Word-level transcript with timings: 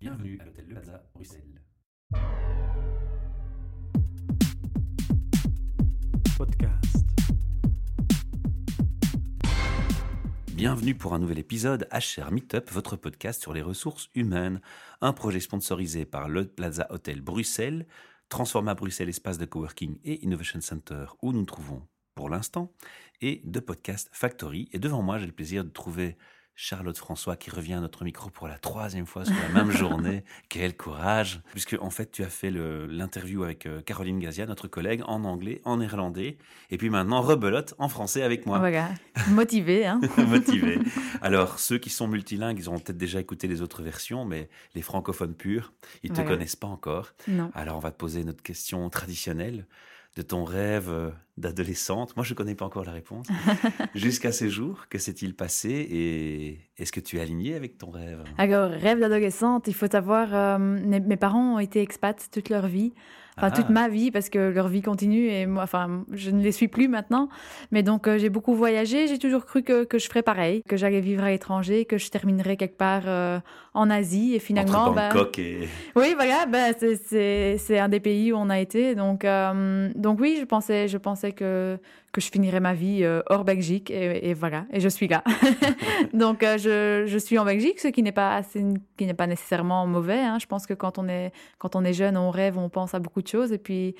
Bienvenue 0.00 0.38
à 0.40 0.46
l'hôtel 0.46 0.64
Le 0.66 0.74
Plaza, 0.76 1.04
Bruxelles. 1.12 1.60
Podcast. 6.38 7.06
Bienvenue 10.54 10.94
pour 10.94 11.12
un 11.12 11.18
nouvel 11.18 11.38
épisode 11.38 11.86
HR 11.92 12.32
Meetup, 12.32 12.70
votre 12.70 12.96
podcast 12.96 13.42
sur 13.42 13.52
les 13.52 13.60
ressources 13.60 14.08
humaines. 14.14 14.62
Un 15.02 15.12
projet 15.12 15.38
sponsorisé 15.38 16.06
par 16.06 16.30
le 16.30 16.48
Plaza 16.48 16.86
Hotel 16.88 17.20
Bruxelles, 17.20 17.86
Transforma 18.30 18.74
Bruxelles 18.74 19.10
espace 19.10 19.36
de 19.36 19.44
coworking 19.44 19.98
et 20.02 20.24
innovation 20.24 20.62
center 20.62 21.04
où 21.20 21.34
nous 21.34 21.40
nous 21.40 21.44
trouvons 21.44 21.86
pour 22.14 22.30
l'instant, 22.30 22.72
et 23.20 23.42
de 23.44 23.60
Podcast 23.60 24.08
Factory. 24.12 24.70
Et 24.72 24.78
devant 24.78 25.02
moi, 25.02 25.18
j'ai 25.18 25.26
le 25.26 25.32
plaisir 25.32 25.62
de 25.62 25.68
trouver 25.68 26.16
Charlotte 26.62 26.98
François 26.98 27.36
qui 27.36 27.48
revient 27.48 27.72
à 27.72 27.80
notre 27.80 28.04
micro 28.04 28.28
pour 28.28 28.46
la 28.46 28.58
troisième 28.58 29.06
fois 29.06 29.24
sur 29.24 29.34
la 29.34 29.48
même 29.48 29.70
journée. 29.70 30.24
Quel 30.50 30.76
courage 30.76 31.40
Puisque 31.52 31.74
en 31.80 31.88
fait 31.88 32.10
tu 32.12 32.22
as 32.22 32.28
fait 32.28 32.50
l'interview 32.50 33.44
avec 33.44 33.64
euh, 33.64 33.80
Caroline 33.80 34.18
Gazia, 34.18 34.44
notre 34.44 34.68
collègue, 34.68 35.00
en 35.06 35.24
anglais, 35.24 35.62
en 35.64 35.78
néerlandais, 35.78 36.36
et 36.70 36.76
puis 36.76 36.90
maintenant 36.90 37.22
rebelote 37.22 37.72
en 37.78 37.88
français 37.88 38.22
avec 38.22 38.44
moi. 38.44 38.58
Voilà, 38.58 38.90
motivé. 39.30 39.86
Hein. 39.86 40.02
Motivé. 40.18 40.78
Alors 41.22 41.58
ceux 41.58 41.78
qui 41.78 41.88
sont 41.88 42.08
multilingues, 42.08 42.58
ils 42.58 42.68
ont 42.68 42.78
peut-être 42.78 42.98
déjà 42.98 43.20
écouté 43.20 43.48
les 43.48 43.62
autres 43.62 43.82
versions, 43.82 44.26
mais 44.26 44.50
les 44.74 44.82
francophones 44.82 45.34
purs, 45.34 45.72
ils 46.02 46.12
ne 46.12 46.16
te 46.16 46.20
connaissent 46.20 46.56
pas 46.56 46.66
encore. 46.66 47.14
Non. 47.26 47.50
Alors 47.54 47.78
on 47.78 47.80
va 47.80 47.90
te 47.90 47.96
poser 47.96 48.22
notre 48.22 48.42
question 48.42 48.90
traditionnelle 48.90 49.64
de 50.16 50.22
ton 50.22 50.44
rêve 50.44 50.88
euh, 50.88 51.10
d'adolescente. 51.36 52.16
Moi 52.16 52.24
je 52.24 52.32
ne 52.32 52.36
connais 52.36 52.54
pas 52.54 52.64
encore 52.64 52.84
la 52.84 52.92
réponse. 52.92 53.26
Jusqu'à 53.94 54.32
ce 54.32 54.48
jour, 54.48 54.86
que 54.88 54.98
s'est-il 54.98 55.34
passé 55.34 55.70
et 55.70 56.60
est-ce 56.78 56.92
que 56.92 57.00
tu 57.00 57.18
es 57.18 57.20
aligné 57.20 57.54
avec 57.54 57.78
ton 57.78 57.90
rêve? 57.90 58.24
Alors, 58.38 58.70
rêve 58.70 59.00
d'adolescente, 59.00 59.68
il 59.68 59.74
faut 59.74 59.90
savoir, 59.90 60.34
euh, 60.34 60.58
mes 60.58 61.16
parents 61.16 61.54
ont 61.54 61.58
été 61.58 61.80
expats 61.80 62.28
toute 62.30 62.48
leur 62.48 62.66
vie, 62.66 62.92
enfin 63.36 63.48
Ah. 63.48 63.56
toute 63.56 63.70
ma 63.70 63.88
vie, 63.88 64.10
parce 64.10 64.28
que 64.28 64.38
leur 64.38 64.68
vie 64.68 64.82
continue 64.82 65.28
et 65.28 65.46
moi, 65.46 65.62
enfin, 65.62 66.04
je 66.12 66.30
ne 66.30 66.42
les 66.42 66.52
suis 66.52 66.68
plus 66.68 66.88
maintenant. 66.88 67.28
Mais 67.70 67.82
donc, 67.82 68.06
euh, 68.06 68.18
j'ai 68.18 68.28
beaucoup 68.28 68.54
voyagé, 68.54 69.06
j'ai 69.08 69.18
toujours 69.18 69.46
cru 69.46 69.62
que, 69.62 69.84
que 69.84 69.98
je 69.98 70.08
ferais 70.08 70.22
pareil, 70.22 70.62
que 70.68 70.76
j'allais 70.76 71.00
vivre 71.00 71.24
à 71.24 71.30
l'étranger, 71.30 71.84
que 71.84 71.98
je 71.98 72.10
terminerais 72.10 72.56
quelque 72.56 72.76
part 72.76 73.02
euh, 73.06 73.38
en 73.74 73.88
Asie 73.90 74.34
et 74.34 74.38
finalement, 74.38 74.84
Entre 74.84 74.94
bah, 74.94 75.08
Bangkok 75.08 75.38
et... 75.38 75.68
Oui, 75.96 76.14
voilà, 76.14 76.46
bah, 76.46 76.72
c'est 76.78 77.78
un 77.78 77.88
des 77.88 78.00
pays 78.00 78.32
où 78.32 78.36
on 78.36 78.50
a 78.50 78.60
été. 78.60 78.94
Donc, 78.94 79.24
euh, 79.24 79.90
donc 79.94 80.20
oui, 80.20 80.36
je 80.40 80.44
pensais, 80.44 80.88
je 80.88 80.98
pensais 80.98 81.32
que, 81.32 81.78
que 82.12 82.20
je 82.20 82.30
finirais 82.30 82.60
ma 82.60 82.74
vie 82.74 83.04
euh, 83.04 83.22
hors 83.26 83.44
Belgique. 83.44 83.90
Et, 83.90 84.34
voilà, 84.34 84.66
et 84.72 84.80
je 84.80 84.88
suis 84.88 85.08
là. 85.08 85.22
donc, 86.12 86.42
euh, 86.42 86.58
je, 86.58 87.06
je 87.06 87.18
suis 87.18 87.38
en 87.38 87.44
Belgique, 87.44 87.80
ce 87.80 87.88
qui 87.88 88.02
n'est 88.02 88.12
pas, 88.12 88.42
pas 89.16 89.26
nécessairement 89.26 89.86
mauvais. 89.86 90.20
hein. 90.20 90.38
Je 90.40 90.46
pense 90.46 90.66
que 90.66 90.74
quand 90.74 90.98
on, 90.98 91.08
est, 91.08 91.32
quand 91.58 91.76
on 91.76 91.84
est 91.84 91.92
jeune, 91.92 92.16
on 92.16 92.30
rêve, 92.30 92.58
on 92.58 92.68
pense 92.68 92.94
à 92.94 92.98
beaucoup 92.98 93.22
de 93.22 93.28
choses. 93.28 93.52
Et 93.52 93.58
puis, 93.58 93.94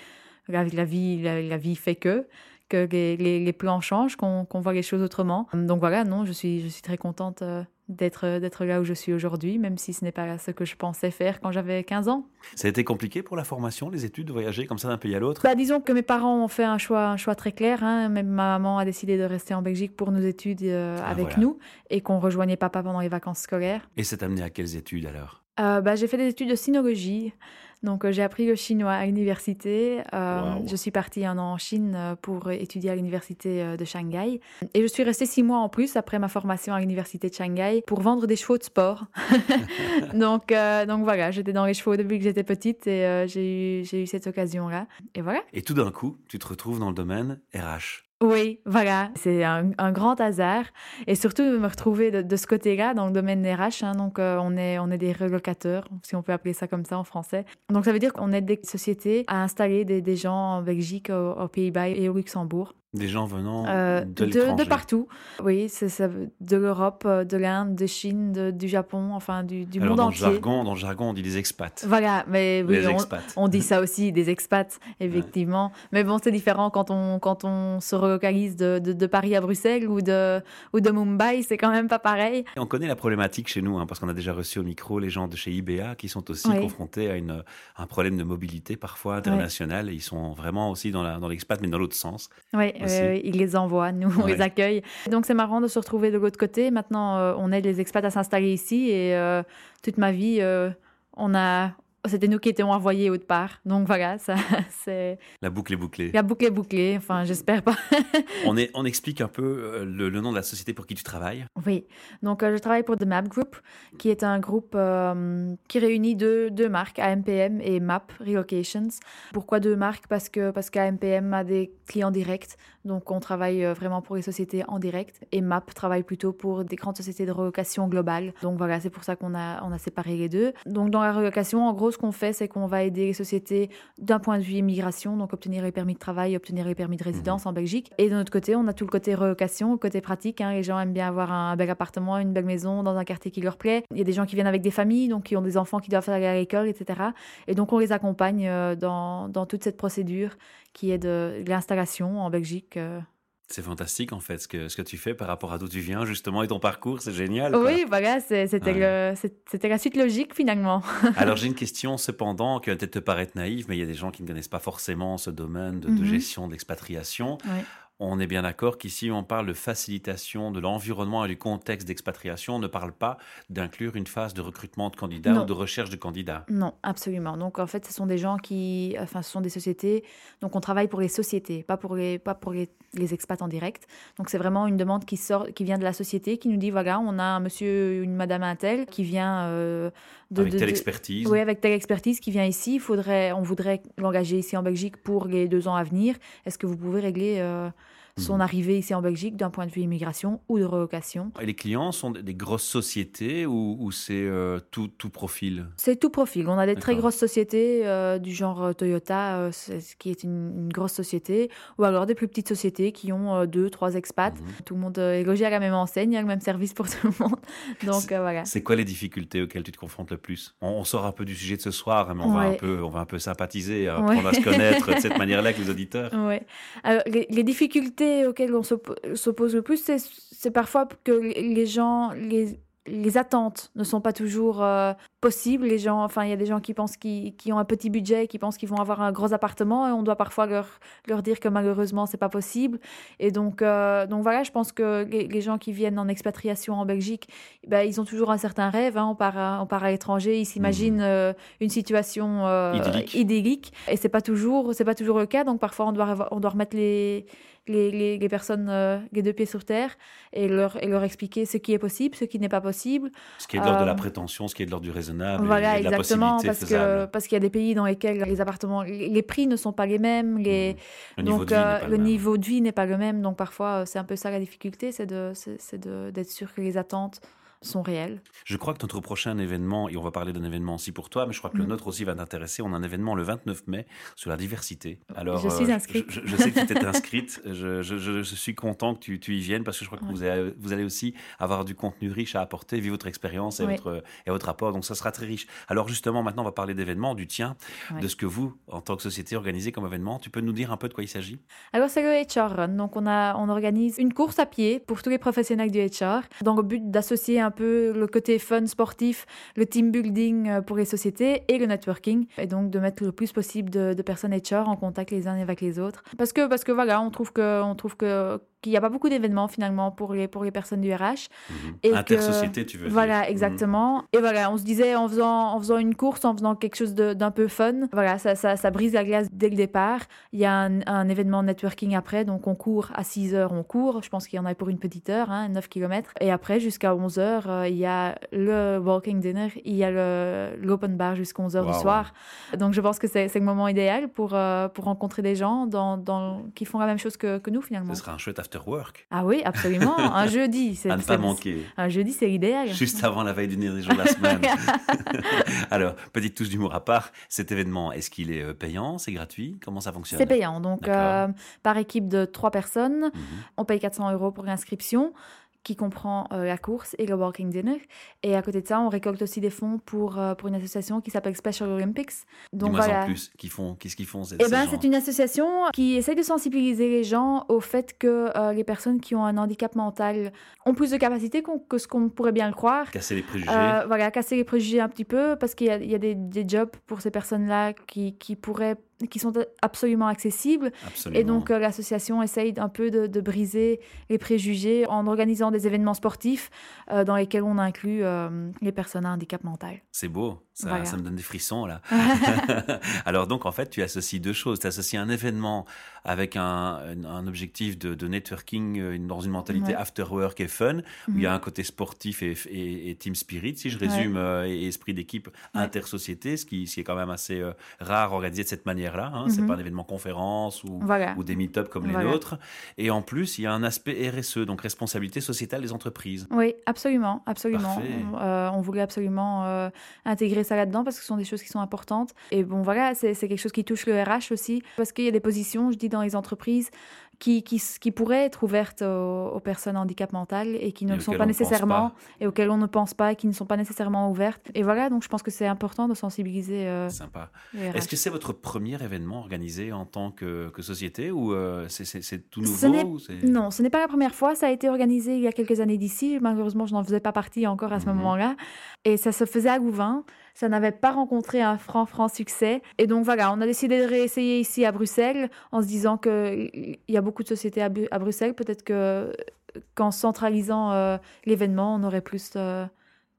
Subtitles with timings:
[0.48, 2.26] la, vie, la vie fait que
[2.70, 5.48] que les, les, les plans changent, qu'on qu'on voit les choses autrement.
[5.52, 8.94] Donc voilà, non, je suis, je suis très contente euh, d'être d'être là où je
[8.94, 12.08] suis aujourd'hui, même si ce n'est pas ce que je pensais faire quand j'avais 15
[12.08, 12.26] ans.
[12.54, 15.14] Ça a été compliqué pour la formation, les études, de voyager comme ça d'un pays
[15.14, 15.42] à l'autre?
[15.44, 17.84] Bah, disons que mes parents ont fait un choix, un choix très clair.
[17.84, 18.08] Hein.
[18.08, 21.26] Même ma maman a décidé de rester en Belgique pour nos études euh, Ah, avec
[21.26, 21.38] voilà.
[21.40, 21.58] nous
[21.90, 23.88] et qu'on rejoignait papa pendant les vacances scolaires.
[23.96, 25.42] Et c'est amené à quelles études alors?
[25.58, 27.34] Euh, bah, j'ai fait des études de sinologie.
[27.82, 30.00] Donc, euh, j'ai appris le chinois à l'université.
[30.14, 30.66] Euh, Wow.
[30.66, 34.40] Je suis partie un an en Chine euh, pour étudier à l'université de Shanghai.
[34.74, 37.82] Et je suis restée six mois en plus après ma formation à l'université de Shanghai
[37.86, 39.06] pour vendre des chevaux de sport.
[40.14, 43.80] donc, euh, donc voilà, j'étais dans les chevaux depuis que j'étais petite et euh, j'ai
[43.80, 44.86] eu, j'ai eu cette occasion-là.
[45.14, 45.40] Et voilà.
[45.52, 48.09] Et tout d'un coup, tu te retrouves dans le domaine RH.
[48.22, 50.64] Oui, voilà, c'est un, grand hasard.
[51.06, 53.82] Et surtout de me retrouver de, ce côté-là, dans le domaine des RH.
[53.82, 53.94] hein.
[53.94, 56.98] donc, euh, on, est, on est des relocateurs, si on peut appeler ça comme ça
[56.98, 57.46] en français.
[57.70, 61.48] Donc, ça veut dire qu'on aide des sociétés à installer des, gens en Belgique, aux
[61.48, 62.74] Pays-Bas et au Luxembourg.
[62.92, 64.64] Des gens venant Euh, de de, l'étranger.
[64.64, 65.06] de partout.
[65.44, 69.64] Oui, c'est ça, de l'Europe, euh, de l'Inde, de Chine, de- du Japon, enfin du,
[69.64, 70.20] du Alors monde dans le, entier.
[70.32, 71.84] jargon, dans le jargon, on dit des expats.
[71.86, 72.96] Voilà, mais oui, les on,
[73.36, 75.70] on dit ça aussi, des expats, effectivement.
[75.92, 80.02] Mais bon, c'est différent quand on, quand on se relocalise de, Paris à Bruxelles ou
[80.02, 80.40] de,
[80.72, 82.44] ou de Mumbai, c'est quand même pas pareil.
[82.56, 84.98] Et on connaît la problématique chez nous, hein, parce qu'on a déjà reçu au micro
[84.98, 86.60] les gens de chez IBA qui sont aussi Oui.
[86.60, 87.44] confrontés à une,
[87.76, 89.90] un problème de mobilité parfois internationale.
[89.90, 92.30] Et ils sont vraiment aussi dans la- dans l'expat, mais dans l'autre sens.
[92.52, 92.72] Oui.
[92.88, 94.34] Euh, ils les envoient, nous, on Ouais.
[94.34, 94.82] les accueille.
[95.10, 96.70] Donc c'est marrant de se retrouver de l'autre côté.
[96.70, 99.42] Maintenant, euh, on aide les expats à s'installer ici et euh,
[99.82, 100.70] toute ma vie, euh,
[101.16, 101.72] on a...
[102.08, 103.60] C'était nous qui étions envoyés autre part.
[103.66, 104.34] Donc voilà, ça,
[104.84, 105.18] c'est...
[105.42, 106.10] La boucle est bouclée.
[106.12, 107.76] La boucle est bouclée, enfin, j'espère pas.
[108.46, 110.94] on, est, on explique un peu euh, le, le nom de la société pour qui
[110.94, 111.44] tu travailles.
[111.66, 111.84] Oui,
[112.22, 113.56] donc euh, je travaille pour The Map Group,
[113.98, 118.88] qui est un groupe euh, qui réunit deux, deux marques, AMPM et MAP Relocations.
[119.34, 120.06] Pourquoi deux marques?
[120.08, 122.56] Parce que parce qu'AMPM a des clients directs,
[122.86, 126.76] donc on travaille vraiment pour les sociétés en direct, et MAP travaille plutôt pour des
[126.76, 128.32] grandes sociétés de relocation globale.
[128.40, 130.54] Donc voilà, c'est pour ça qu'on a, on a séparé les deux.
[130.64, 133.70] Donc dans la relocation, en gros, ce qu'on fait, c'est qu'on va aider les sociétés
[133.98, 137.04] d'un point de vue immigration, donc obtenir les permis de travail, obtenir les permis de
[137.04, 137.90] résidence en Belgique.
[137.98, 140.40] Et de notre côté, on a tout le côté relocation, le côté pratique.
[140.40, 140.52] hein.
[140.52, 143.40] Les gens aiment bien avoir un bel appartement, une belle maison dans un quartier qui
[143.40, 143.84] leur plaît.
[143.92, 145.78] Il y a des gens qui viennent avec des familles, donc qui ont des enfants
[145.78, 147.00] qui doivent aller à l'école, etc.
[147.46, 150.36] Et donc on les accompagne euh, dans, dans toute cette procédure
[150.72, 152.78] qui est de l'installation en Belgique.
[153.52, 155.80] C'est fantastique en fait ce que, ce que tu fais par rapport à d'où tu
[155.80, 157.50] viens justement et ton parcours, c'est génial.
[157.50, 157.64] quoi.
[157.64, 159.68] Oui, voilà, c'était Ouais.
[159.68, 160.82] la suite logique finalement.
[161.16, 163.86] Alors j'ai une question cependant qui va peut-être te paraître naïve, mais il y a
[163.86, 166.04] des gens qui ne connaissent pas forcément ce domaine de, de Mhm.
[166.04, 167.38] gestion de l'expatriation.
[167.44, 167.64] Ouais.
[168.02, 172.56] On est bien d'accord qu'ici on parle de facilitation de l'environnement et du contexte d'expatriation.
[172.56, 173.18] On ne parle pas
[173.50, 175.42] d'inclure une phase de recrutement de candidats Non.
[175.42, 176.46] ou de recherche de candidats.
[176.48, 177.36] Non, absolument.
[177.36, 180.02] Donc en fait, ce sont des gens qui, enfin, ce sont des sociétés.
[180.40, 183.48] Donc on travaille pour les sociétés, pas pour les, pas pour les, les expats en
[183.48, 183.86] direct.
[184.16, 186.70] Donc c'est vraiment une demande qui sort, qui vient de la société, qui nous dit
[186.70, 189.90] voilà, on a un monsieur, une madame un tel qui vient euh,
[190.30, 191.26] de, avec de- telle de- expertise.
[191.26, 194.96] Oui, avec telle expertise qui vient ici, il faudrait, on voudrait l'engager ici en Belgique
[194.98, 196.16] pour les deux ans à venir.
[196.46, 197.68] Est-ce que vous pouvez régler euh,
[198.18, 198.40] son Mhm.
[198.40, 201.32] arrivée ici en Belgique d'un point de vue immigration ou de relocation.
[201.40, 205.66] Et les clients sont des- grosses sociétés ou, ou c'est euh, tout, tout profil?
[205.76, 206.48] C'est tout profil.
[206.48, 210.52] On a des très grosses sociétés euh, du genre euh, Toyota, ce qui est une,
[210.56, 214.34] une grosse société, ou alors des plus petites sociétés qui ont deux, trois expats.
[214.38, 214.46] Mhm.
[214.64, 216.72] Tout le monde est logé à la même enseigne, il y a le même service
[216.72, 217.36] pour tout le monde.
[217.84, 218.44] Donc voilà.
[218.44, 220.54] C'est quoi les difficultés auxquelles tu te confrontes le plus?
[220.60, 222.52] On, on sort un peu du sujet de ce soir, hein, mais on, va, un
[222.54, 224.26] peu, on va un peu sympathiser, Ouais.
[224.26, 226.12] à se connaître de cette manière-là avec les auditeurs.
[226.14, 226.42] Ouais.
[226.82, 229.82] Alors, les, les difficultés auxquelles on s'oppo- s'oppose le plus,
[230.32, 235.66] c'est, parfois que les gens, les, les attentes ne sont pas toujours euh, possibles.
[235.66, 237.90] Les gens, enfin, il y a des gens qui pensent qu'ils, qui ont un petit
[237.90, 240.66] budget, qui pensent qu'ils vont avoir un gros appartement, et on doit parfois leur,
[241.06, 242.80] leur dire que malheureusement c'est pas possible.
[243.20, 246.74] Et donc, euh, donc voilà, je pense que les, les gens qui viennent en expatriation
[246.74, 247.28] en Belgique,
[247.68, 248.96] ben, ils ont toujours un certain rêve.
[248.96, 249.06] hein.
[249.06, 253.14] On part, à, on part à l'étranger, ils s'imaginent euh, une situation Idyllique.
[253.14, 253.72] idyllique.
[253.88, 255.44] et c'est pas toujours, c'est pas toujours le cas.
[255.44, 257.26] Donc parfois on doit, on doit remettre les
[257.70, 259.92] les, les, les personnes euh, les deux pieds sur terre
[260.32, 263.10] et leur, et leur expliquer ce qui est possible, ce qui n'est pas possible.
[263.38, 264.90] Ce qui est de l'ordre de la Euh, prétention, ce qui est de l'ordre du
[264.90, 267.10] raisonnable, voilà, et de la exactement, parce que faisable.
[267.12, 269.86] parce qu'il y a des pays dans lesquels les appartements, les prix ne sont pas
[269.86, 270.76] les mêmes, les,
[271.16, 273.22] Le niveau donc euh, le niveau de vie n'est pas le même.
[273.22, 276.52] Donc parfois c'est un peu ça la difficulté, c'est de c'est c'est de- d'être sûr
[276.54, 277.20] que les attentes
[277.62, 278.22] sont réelles.
[278.44, 281.26] Je crois que notre prochain événement, et on va parler d'un événement aussi pour toi,
[281.26, 281.70] mais je crois que le Mhm.
[281.70, 282.62] nôtre aussi va t'intéresser.
[282.62, 283.86] On a un événement le 29 mai
[284.16, 284.98] sur la diversité.
[285.14, 286.06] Alors, Je suis euh, inscrite.
[286.10, 287.40] Je, je sais que tu t'es inscrite.
[287.44, 290.10] Je, je- suis content que tu, tu y viennes parce que je crois que Ouais.
[290.12, 293.66] vous, allez, vous allez aussi avoir du contenu riche à apporter, vu votre expérience et,
[293.66, 294.72] votre, et votre rapport.
[294.72, 295.46] Donc, ça sera très riche.
[295.68, 297.56] Alors, justement, maintenant, on va parler d'événements, du tien,
[297.94, 298.00] Ouais.
[298.00, 300.18] de ce que vous, en tant que société, organisez comme événement.
[300.18, 301.38] Tu peux nous dire un peu de quoi il s'agit?
[301.72, 305.02] Alors c'est le HR Run, donc on, a, on organise une course à pied pour
[305.02, 309.26] tous les professionnels du HR, dans le but d'associer un peu le côté fun sportif,
[309.56, 313.12] le team building euh, pour les sociétés et le networking, et donc de mettre le
[313.12, 316.02] plus possible de, de personnes HR en contact les uns avec les autres.
[316.18, 318.88] Parce que, parce que voilà, on trouve que, on trouve que qu'il n'y a pas
[318.88, 321.28] beaucoup d'événements finalement pour les, pour les personnes du RH.
[321.82, 323.26] Et que- Intersociété, tu veux dire Voilà, Mhm.
[323.28, 324.04] exactement.
[324.12, 326.94] Et voilà, on se disait en faisant, en faisant une course, en faisant quelque chose
[326.94, 330.00] d'un peu fun, voilà, ça, ça, ça brise la glace dès le départ.
[330.32, 333.62] Il y a un, un événement networking après, donc on court à 6 heures, on
[333.62, 334.02] court.
[334.02, 336.12] Je pense qu'il y en a pour une petite heure, hein, 9 km.
[336.20, 339.90] Et après, jusqu'à 11 heures, euh, il y a le walking dinner, il y a
[340.56, 341.72] l'open bar jusqu'à 11 heures Wow.
[341.72, 342.12] du soir.
[342.58, 345.66] Donc je pense que c'est c'est le moment idéal pour, euh, pour rencontrer des gens
[345.66, 347.94] dans, dans, qui font la même chose que, que nous finalement.
[347.94, 349.06] Ce sera un chouette after work.
[349.10, 349.98] Ah oui, absolument.
[350.14, 351.64] un jeudi, c'est À ne pas manquer.
[351.76, 352.68] Un jeudi, c'est l'idéal.
[352.68, 354.40] Juste avant la veille du dernier jour de la semaine.
[355.70, 359.58] Alors, petite touche d'humour à part, cet événement, est-ce qu'il est euh, payant, c'est gratuit?
[359.64, 360.18] Comment ça fonctionne?
[360.18, 360.60] C'est payant.
[360.60, 361.28] Donc, euh,
[361.62, 363.20] par équipe de trois personnes, Mhm.
[363.56, 365.12] on paye 400 euros pour l'inscription,
[365.62, 367.80] qui comprend euh, la course et le walking dinner.
[368.22, 371.00] Et à côté de ça, on récolte aussi des fonds pour, euh, pour une association
[371.00, 372.10] qui s'appelle Special Olympics.
[372.52, 373.02] Donc voilà.
[373.02, 376.22] en plus, font, qu'est-ce qu'ils font ces, Eh ben, c'est une association qui essaye de
[376.22, 380.32] sensibiliser les gens au fait que euh, les personnes qui ont un handicap mental
[380.64, 382.90] ont plus de capacités qu'on- que ce qu'on pourrait bien le croire.
[382.90, 383.50] Casser les préjugés.
[383.86, 386.14] Voilà, casser les préjugés un petit peu parce qu'il y a, il y a des,
[386.14, 388.76] des jobs pour ces personnes-là qui, qui pourraient
[389.08, 389.32] qui sont
[389.62, 391.20] absolument accessibles Absolument.
[391.20, 395.66] et donc, euh, l'association essaye un peu de, de briser les préjugés en organisant des
[395.66, 396.50] événements sportifs
[396.90, 399.80] euh, dans lesquels on inclut euh, les personnes à handicap mental.
[399.92, 400.84] C'est beau, ça, Voilà.
[400.84, 401.80] ça me donne des frissons là.
[403.04, 404.58] Alors donc en fait tu associes deux choses.
[404.60, 405.66] Tu associes un événement
[406.04, 406.78] avec un,
[407.26, 409.74] objectif de, de networking euh, dans une mentalité Ouais.
[409.74, 410.78] after work et fun,
[411.08, 411.36] où il y a Mhm.
[411.36, 413.86] un côté sportif et, et- et team spirit, si je Ouais.
[413.86, 417.52] résume, euh, et esprit d'équipe intersociété, ce qui, ce qui est quand même assez euh,
[417.80, 419.10] rare organisé de cette manière-là.
[419.14, 419.26] Hein.
[419.28, 419.46] C'est Mhm.
[419.48, 421.14] pas un événement conférence ou, Voilà.
[421.18, 422.38] ou des meet-up comme les nôtres.
[422.78, 426.26] Et en plus, il y a un aspect RSE, donc responsabilité sociétale des entreprises.
[426.30, 427.76] Oui, absolument, absolument.
[428.14, 429.70] On, euh, on voulait absolument
[430.04, 432.10] intégrer ça là-dedans parce que ce sont des choses qui sont importantes.
[432.32, 435.12] Et bon, voilà, c'est quelque chose qui touche le RH aussi parce qu'il y a
[435.12, 436.70] des positions, je dis, dans les entreprises
[437.18, 440.96] qui, qui, pourraient être ouvertes aux, aux personnes à handicap mental et qui ne Et
[440.96, 441.94] le sont pas nécessairement pas.
[442.18, 444.50] et auxquelles on ne pense pas et qui ne sont pas nécessairement ouvertes.
[444.54, 447.30] Et voilà, donc je pense que c'est important de sensibiliser euh, Sympa.
[447.54, 452.30] Est-ce que c'est votre premier événement organisé en tant que, que société ou euh, c'est-
[452.30, 454.34] tout nouveau ou Non, ce n'est pas la première fois.
[454.34, 456.18] Ça a été organisé il y a quelques années d'ici.
[456.22, 457.96] Malheureusement, je n'en faisais pas partie encore à ce Mhm.
[457.96, 458.34] moment-là.
[458.86, 460.04] Et ça se faisait à Louvain.
[460.40, 462.62] Ça n'avait pas rencontré un franc, franc succès.
[462.78, 466.78] Et donc voilà, on a décidé de réessayer ici à Bruxelles en se disant qu'il
[466.88, 467.68] y a beaucoup de sociétés à,
[467.98, 468.32] Bruxelles.
[468.32, 469.12] Peut-être que
[469.74, 472.64] qu'en centralisant euh, l'événement, on aurait plus, euh,